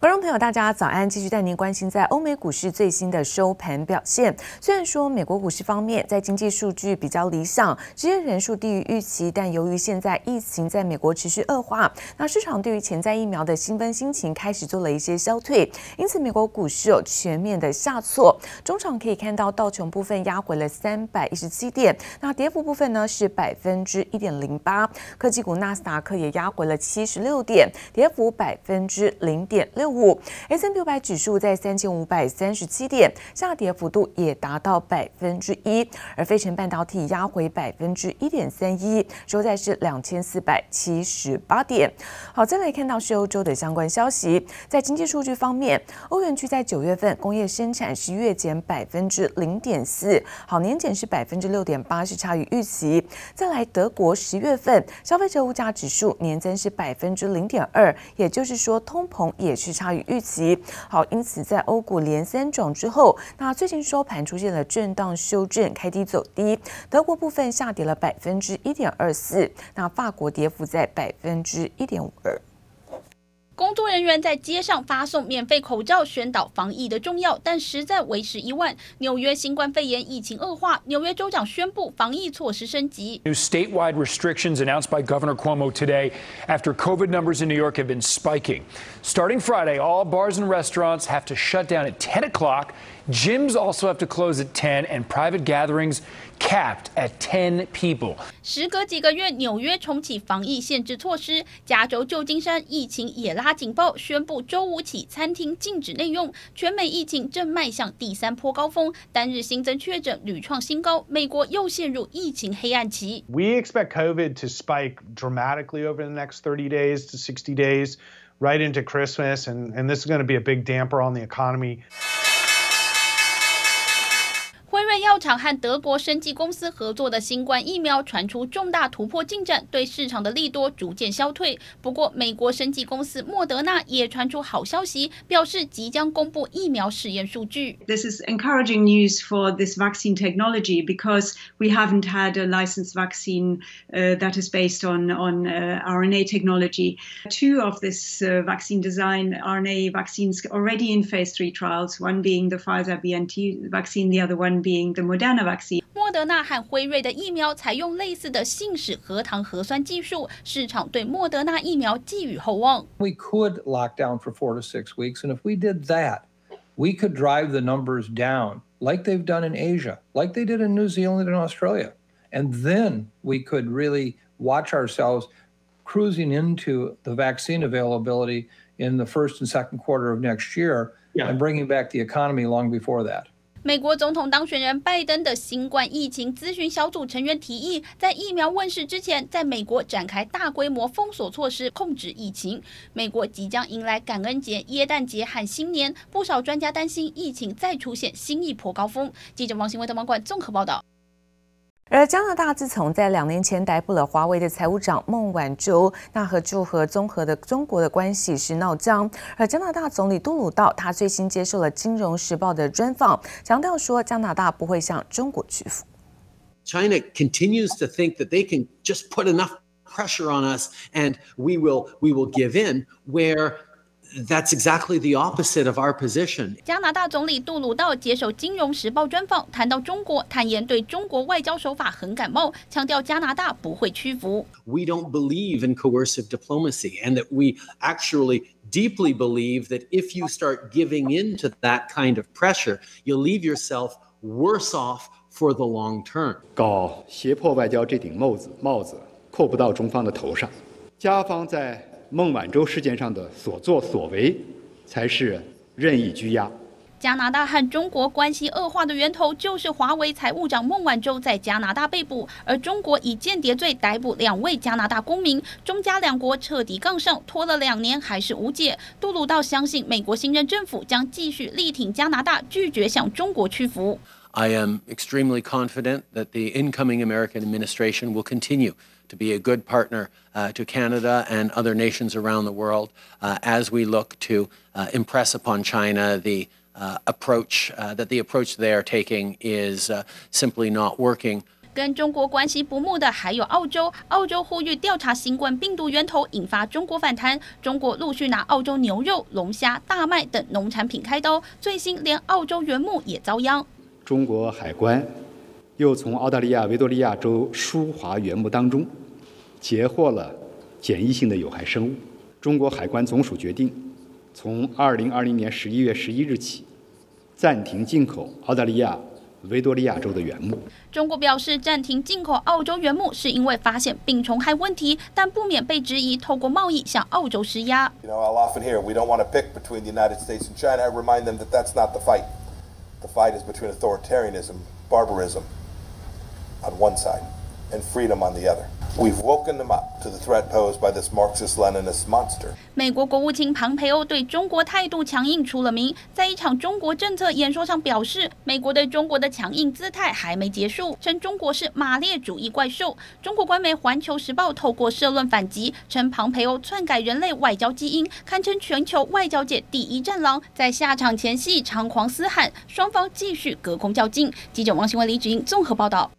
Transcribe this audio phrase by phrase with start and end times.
[0.00, 1.06] 观众朋友，大家早安！
[1.06, 4.34] 继续带您关心在欧美股市最新的收盘表现。
[4.58, 18.34] 虽然说美国股市方面在经济数据比较理想，失业人数低于预期，但由于现在疫情在美国持续恶化，那市场对于潜在疫苗的兴奋心情开始做了一些消退，因此美国股市有全面的下挫。
[18.64, 24.90] 中场可以看到道琼部分压回了三百一十七点，那跌幅部分呢是百分之一点零八。
[25.18, 29.89] 科技股纳斯达克也压回了七十六点，跌幅百分之零点六。
[29.90, 41.92] 五 S&P 五百指数在三千五百三十七点，下跌幅度也达到百分之一，而费城半导体压回百分之一点三一，收在是两千四百七十八点。
[42.32, 53.04] 好，再来看到是欧洲的相关消息，在经济数据方面，欧元区在九月份工业生产是月减百分之零点四，好，年减是百分之六点八，是差于预期。
[53.34, 59.79] 再来德国十月份消费者物价指数年增是百分之零点二，也就是说通膨也是。
[59.80, 66.58] 差于预期，好，因此在欧股连三涨之后，那最近收盘出现了震荡修正，开低走低。
[66.90, 72.38] 德国部分下跌了百分之一点二四，那法国跌幅在百分之一点五二。
[73.89, 78.77] 工作人员在街上发送免费口罩，宣导防疫的重要，但实在为时已晚。
[78.99, 83.19] 纽约新冠肺炎疫情恶化，纽约州长宣布防疫措施升级。
[83.25, 86.11] New statewide restrictions announced by Governor Cuomo today
[86.47, 88.61] after COVID numbers in New York have been spiking.
[89.01, 92.71] Starting Friday, all bars and restaurants have to shut down at 10 o'clock.
[93.09, 95.99] Gyms also have to close at 10, and private gatherings
[96.39, 98.15] capped at 10 people.
[98.41, 101.45] 时隔几个月，纽约重启防疫限制措施。
[101.65, 106.33] 加州旧金山疫情也拉警报，宣布周五起餐厅禁止内用。
[106.55, 113.23] 全美疫情正迈向第三波高峰，单日新增确诊屡创新高，美国又陷入疫情黑暗期。
[113.27, 117.97] We expect COVID to spike dramatically over the next 30 days to 60 days,
[118.39, 121.21] right into Christmas, and, and this is going to be a big damper on the
[121.21, 121.83] economy.
[125.09, 131.59] 药厂和德国生技公司合作的新冠疫苗传出重大突破进展，对市场的利多逐渐消退。
[131.81, 137.77] 不过，美国生技公司莫德纳也传出好消息，表示即将公布疫苗实验数据。
[137.87, 143.59] This is encouraging news for this vaccine technology because we haven't had a licensed vaccine
[143.91, 146.97] that is based on on RNA technology.
[147.29, 152.57] Two of this vaccine design RNA vaccines already in phase three trials, one being the
[152.57, 154.93] Pfizer BNT vaccine, the other one being
[155.93, 162.85] 莫德纳和辉瑞的疫苗采用类似的信使核糖核酸技术，市场对莫德纳疫苗寄予厚望。
[162.97, 166.23] We could lock down for four to six weeks, and if we did that,
[166.75, 170.75] we could drive the numbers down like they've done in Asia, like they did in
[170.75, 171.93] New Zealand and Australia.
[172.31, 175.27] And then we could really watch ourselves
[175.85, 181.39] cruising into the vaccine availability in the first and second quarter of next year and
[181.39, 183.27] bringing back the economy long before that.
[183.62, 192.62] 美国总统当选人拜登的新冠疫情咨询小组成员提议，在疫苗问世之前，在美国展开大规模封锁措施控制疫情。
[192.94, 199.12] 美国即将迎来感恩节、耶诞节和新年，不少专家担心疫情再出现新一波高峰。
[199.34, 200.82] 记者王新伟的网管综合报道。
[201.92, 209.10] 而加拿大自从在两年前逮捕了华为的财务长孟晚舟，那和就和综合的中国的关系是闹僵。
[209.36, 215.84] 而加拿大总理杜鲁道他最新接受了《金融时报》的专访，强调说加拿大不会向中国屈服。
[216.64, 219.50] China continues to think that they can just put enough
[219.84, 223.54] pressure on us and we will we will give in where
[224.29, 226.55] That's exactly the opposite of our position.
[226.63, 234.45] 加拿大总理杜鲁道接受《金融时报》专访，谈到中国，坦言对中国外交手法很感冒，强调加拿大不会屈服。
[234.63, 240.71] We don't believe in coercive diplomacy, and that we actually deeply believe that if you start
[240.71, 246.05] giving in to that kind of pressure, you'll leave yourself worse off for the long
[246.05, 246.37] term.
[246.53, 248.95] 搞胁迫外交这顶帽子，帽子
[249.29, 250.49] 扣不到中方的头上，
[250.97, 251.85] 加方在。
[252.12, 254.36] 孟晚舟事件上的所作所为，
[254.84, 255.40] 才是
[255.76, 256.50] 任意拘押。
[256.98, 268.76] 加拿大和中国关系恶化的源头，就是华为财务长孟晚舟在加拿大被捕，而中国以间谍罪逮捕两位加拿大公民，中加两国彻底杠上，拖了两年还是无解。
[269.00, 273.98] 杜鲁道相信，美国新任政府将继续力挺加拿大，拒绝向中国屈服。
[274.33, 278.73] I am extremely confident that the incoming American administration will continue
[279.07, 282.89] to be a good partner to Canada and other nations around the world
[283.21, 284.49] as we look to
[284.91, 286.49] impress upon China the
[287.07, 289.89] approach that the approach they are taking is
[290.31, 291.43] simply not working.
[291.73, 297.37] 跟中国关系不睦的还有澳洲，澳洲呼吁调查新冠病毒源头，引发中国反弹。
[297.61, 303.65] 中国陆续拿澳洲牛肉、龙虾、大麦等农产品开刀，最新连澳洲原木也遭殃。
[304.10, 305.06] 中国海关
[305.76, 308.84] 又从澳大利亚维多利亚州舒华原木当中
[309.60, 310.34] 截获了
[310.80, 311.92] 检疫性的有害生物。
[312.40, 313.72] 中国海关总署决定，
[314.34, 316.64] 从二零二零年十一月十一日起，
[317.36, 318.98] 暂停进口澳大利亚
[319.42, 320.58] 维多利亚州的原木。
[320.90, 327.92] 中国表示暂停进口澳洲原木，是因为发现病虫害问题，但不免被质疑透过贸易向澳洲施压。
[328.02, 330.82] You know, I'll often hear we don't want to pick between the United States and China.
[330.82, 332.24] I remind them that that's not the fight.
[333.02, 334.58] The fight is between authoritarianism,
[334.90, 335.44] barbarism
[336.62, 337.22] on one side,
[337.72, 338.68] and freedom on the other.
[338.98, 342.48] We've woken them up to the threat posed by this Marxist-Leninist monster.
[342.74, 352.96] 美国国务卿庞培欧对中国态度强硬出了名，在一场中国政策演说上表示，美国对中国的强硬姿态还没结束，称中国是马列主义怪兽。
[353.22, 364.30] 中国官媒《环球时报》透过社论反击，称庞培欧篡改人类外交基因，堪称全球外交界第一战狼，在下场前夕猖狂嘶喊，双方继续隔空较劲。
[364.52, 366.10] 记者王新文、李芷英综合报道。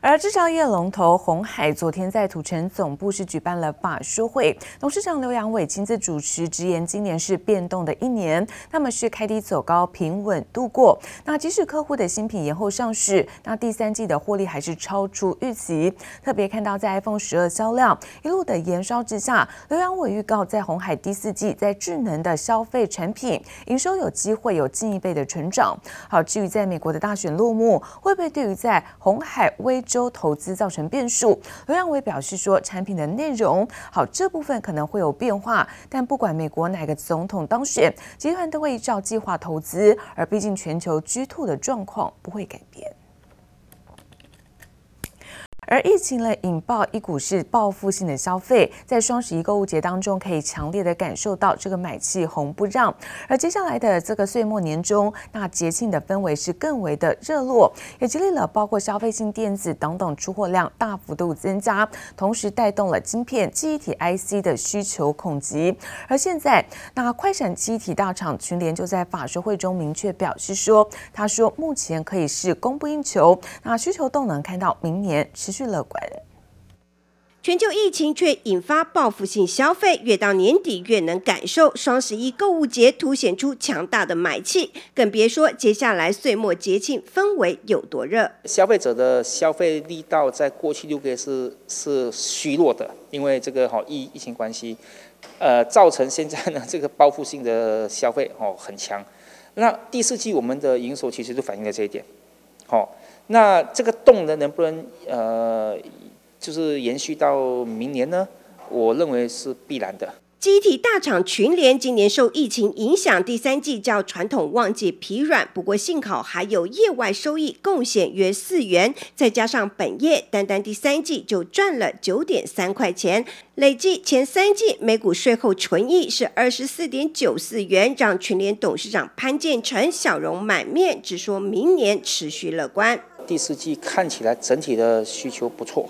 [0.00, 10.96] 而制造业龙头鸿海昨天在土城总部是举办了法说会，董事长刘扬伟亲自主持，直言今年是变动的一年，他们是开低走高，平稳度过。
[11.24, 15.92] 那即使客户的新品延后上市，那第三季的获利还是超出预期。
[16.22, 25.76] 特别看到在 iPhone 十二销量一路的延烧之下，刘扬伟预告在鸿海第四季在智能的消费产品营收有机会有进一倍的成长。
[26.08, 42.94] 好，至于在美国的大选落幕，会不会对于在红海微州投资造成变数，刘扬伟表示说，产品的内容好这部分可能会有变化，但不管美国哪个总统当选，集团都会依照计划投资，而毕竟全球 G two 的状况不会改变。
[45.70, 52.92] 而疫情呢，引爆一股是报复性的消费，在双十一购物节当中，可以强烈的感受到这个买气红不让。
[53.28, 61.86] 而接下来的这个岁末年终，那节庆的氛围是更为的热络，也激励了包括消费性电子等等出货量大幅度增加，
[62.16, 65.76] 同时带动了晶片、记忆体 IC 的需求恐急。
[66.08, 75.57] 而现在，那快闪记忆体大厂群联就在法说会中明确表示说，他说目前可以是供不应求，那需求动能看到明年持续。
[75.58, 76.00] 去乐观，
[77.42, 88.30] 全球疫情却引发报复性消费，越到年底越能感受双十一购物节凸显出强大的买气，更别说接下来岁末节庆氛围有多热。
[88.44, 94.76] 消费者的消费力道在过去六个月是是虚弱的，因为这个好疫疫情关系，
[95.40, 99.04] 呃，造成现在呢这个报复性的消费哦很强。
[99.54, 102.04] 那第四季我们的营收其实就反映了这一点，
[102.68, 102.94] 好。
[103.28, 105.76] 那这个动能能不能呃，
[106.40, 108.26] 就是延续到明年呢？
[108.70, 110.12] 我认为是必然的。
[110.38, 123.24] 机体大厂群联今年受疫情影响，第三季较传统旺季疲软，不过幸好还有业外收益贡献约四元，再加上本业，单单第三季就赚了九点三块钱，
[123.56, 133.02] 累计前三季每股税后纯益是二十四点九四元，让群联董事长潘建成笑容满面，只说明年持续乐观。
[133.28, 135.86] 第四季看起来整体的需求不错，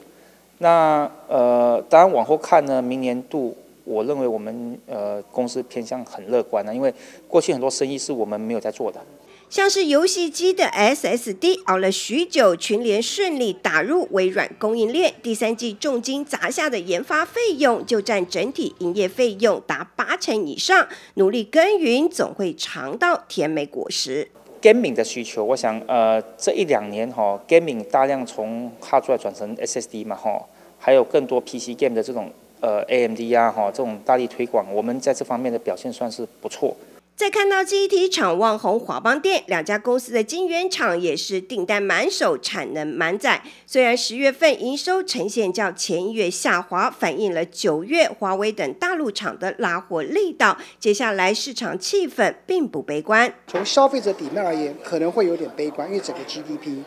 [0.59, 6.93] 那呃，当然往后看呢，明年度我认为我们呃公司偏向很乐观的，因为
[7.29, 9.01] 过去很多生意是我们没有在做的，
[9.49, 24.29] 像是游戏机的 SSD 熬了许久，群联顺利打入微软供应链，第三季重金砸下的研发费用就占整体营业费用达八成以上，努力耕耘总会尝到甜美果实。
[24.61, 30.45] Gaming 的需求，我想，呃，这一两年哈、，Gaming 大量从 Hardware 转成 SSD 嘛，哈，
[30.79, 36.77] 还有更多 PC Game 的这种，呃，AMD 啊，哈，这种大力推广，我们在这方面的表现算是不错。
[37.19, 43.43] 再看到记忆体厂旺宏、华邦电两家公司的晶圆厂也是订单满手、产能满载。
[43.67, 50.57] 虽然十月份营收呈现较前一月下滑，反映了九月华为等大陆厂的拉货力道。
[50.79, 53.35] 接下来市场气氛并不悲观。
[53.49, 56.85] 从消费者底面而言，可能会有点悲观，因为整个 GDP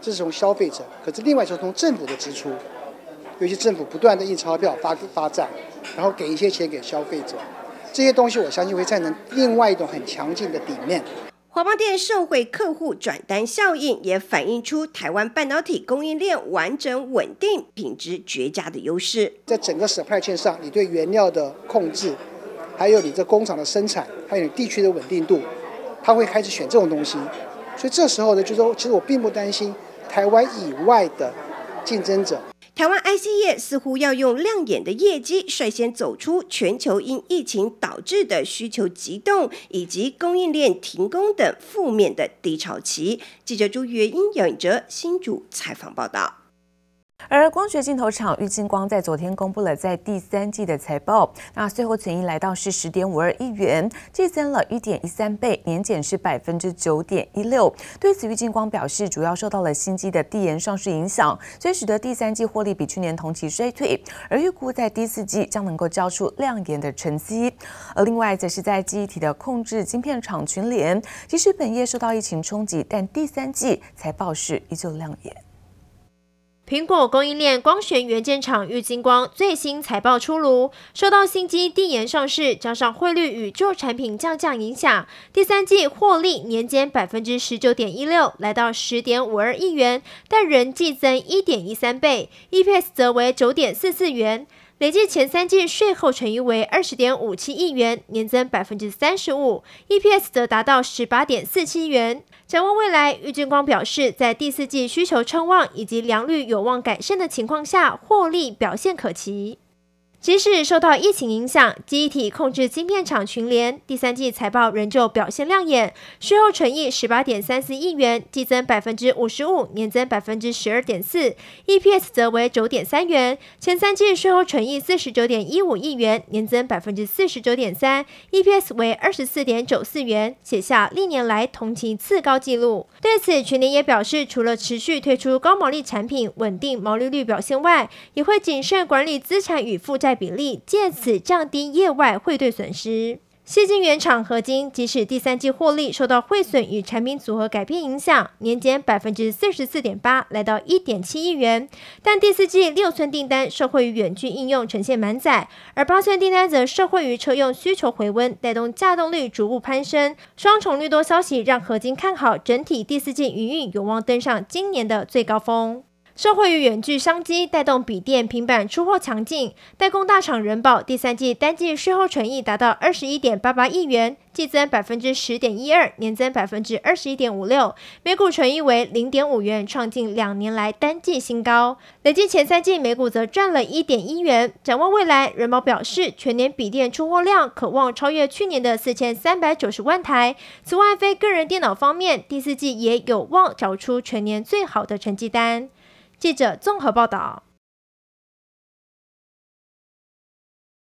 [0.00, 2.52] 这是从消费者，可是另外就是从政府的支出，
[3.40, 5.48] 尤其政府不断的印钞票发发债，
[5.96, 7.34] 然后给一些钱给消费者。
[7.92, 11.02] 这些东西我相信会产生另外一种很强劲的底面。
[11.48, 19.30] 华邦电受惠客户转单效应，也反映出台湾半导体供应链完整稳定、品质绝佳的优势。
[19.44, 22.14] 在整个 supply chain 上，你对原料的控制，
[22.74, 25.40] 还有你这工厂的生产，还有你地区的稳定度，
[26.02, 27.18] 他会开始选这种东西。
[27.76, 29.74] 所以这时候呢，就是说其实我并不担心
[30.08, 31.30] 台湾以外的
[31.84, 32.40] 竞争者。
[32.74, 43.20] 台湾 IC 业似乎要用亮眼的业绩，率先走出全球因疫情导致的需求急冻以及供应链停工等负面的低潮期。
[43.44, 46.41] 记者朱月英、杨颖哲新主采访报道。
[47.28, 57.72] 而光学镜头厂玉晶光在昨天公布了在第三季的财报，那最后存益来到是十点五二亿元，季增了一点一三倍，年减是百分之九点一六。
[57.98, 67.52] 对此，玉晶光表示，主要受到了新机的递延上市影响，所以使得第三季获利比去年同期衰退，而预估在第四季将能够交出亮眼的成绩。
[67.94, 75.51] 而另外，则是在记忆体的控制晶片厂群联，即使本业受到疫情冲击，但第三季财报是依旧亮眼。
[76.68, 94.46] 苹果供应链光学元件厂玉金光最新财报出炉，受到新机递延上市，加上汇率与旧产品降价影响，第三季获利年减百分之十九点一六，来到十点五二亿元，但仍季增一点一三倍，EPS 则为九点四四元。
[94.82, 102.24] 累计前三季税后纯益为二十点五七亿元，年增百分之三十五，EPS 则达到十八点四七元。
[102.48, 109.60] 展望未来，玉晶光表示，在第四季需求称旺以及良率有望改善的情况下，获利表现可期。
[110.22, 121.34] 即使受到疫情影响，记忆体控制晶片厂群联第三季财报仍旧表现亮眼，税后纯益十八点三四亿元，季增百分之五十五，年增百分之十二点四
[121.66, 123.36] ，EPS 则为九点三元。
[123.58, 132.86] 前三季税后纯益四十九点一五亿元，年增百分之四十九点三，EPS 为二十四点九四元，写下历年来同期次高纪录。
[133.00, 140.11] 对此，群联也表示，除了持续推出高毛利产品，稳定毛利率表现外，也会谨慎管理资产与负债。
[140.14, 143.18] 比例，借此降低业外汇兑损失。
[143.44, 151.68] 矽晶原厂合金即使第三季获利受到汇损与产品组合改变影响，年减百分之四十四点八，来到一点七亿元。
[152.04, 160.14] 但第四季六寸订单受惠于远距应用呈现满载，而八寸订单则受惠于车用需求回温，带动稼动率逐步攀升。
[160.36, 165.82] 双重利多消息让合金看好整体第四季营运有望登上今年的最高峰。
[166.22, 177.74] 受惠于远距商机带动笔电、平板出货强劲，代工大厂仁宝第三季单季税后纯益达到二十一点八八亿元，季增百分之十点一二，年增百分之二十一点五六，
[178.04, 181.76] 每股纯益为零点五元，创近两年来单季新高。
[182.04, 184.54] 累计前三季每股则赚了一点一元。
[184.62, 190.36] 展望未来，仁宝表示，全年笔电出货量可望超越去年的四千三百九十万台。
[190.62, 195.68] 此外，非个人电脑方面，第四季也有望找出全年最好的成绩单。
[196.22, 197.42] 记者综合报道。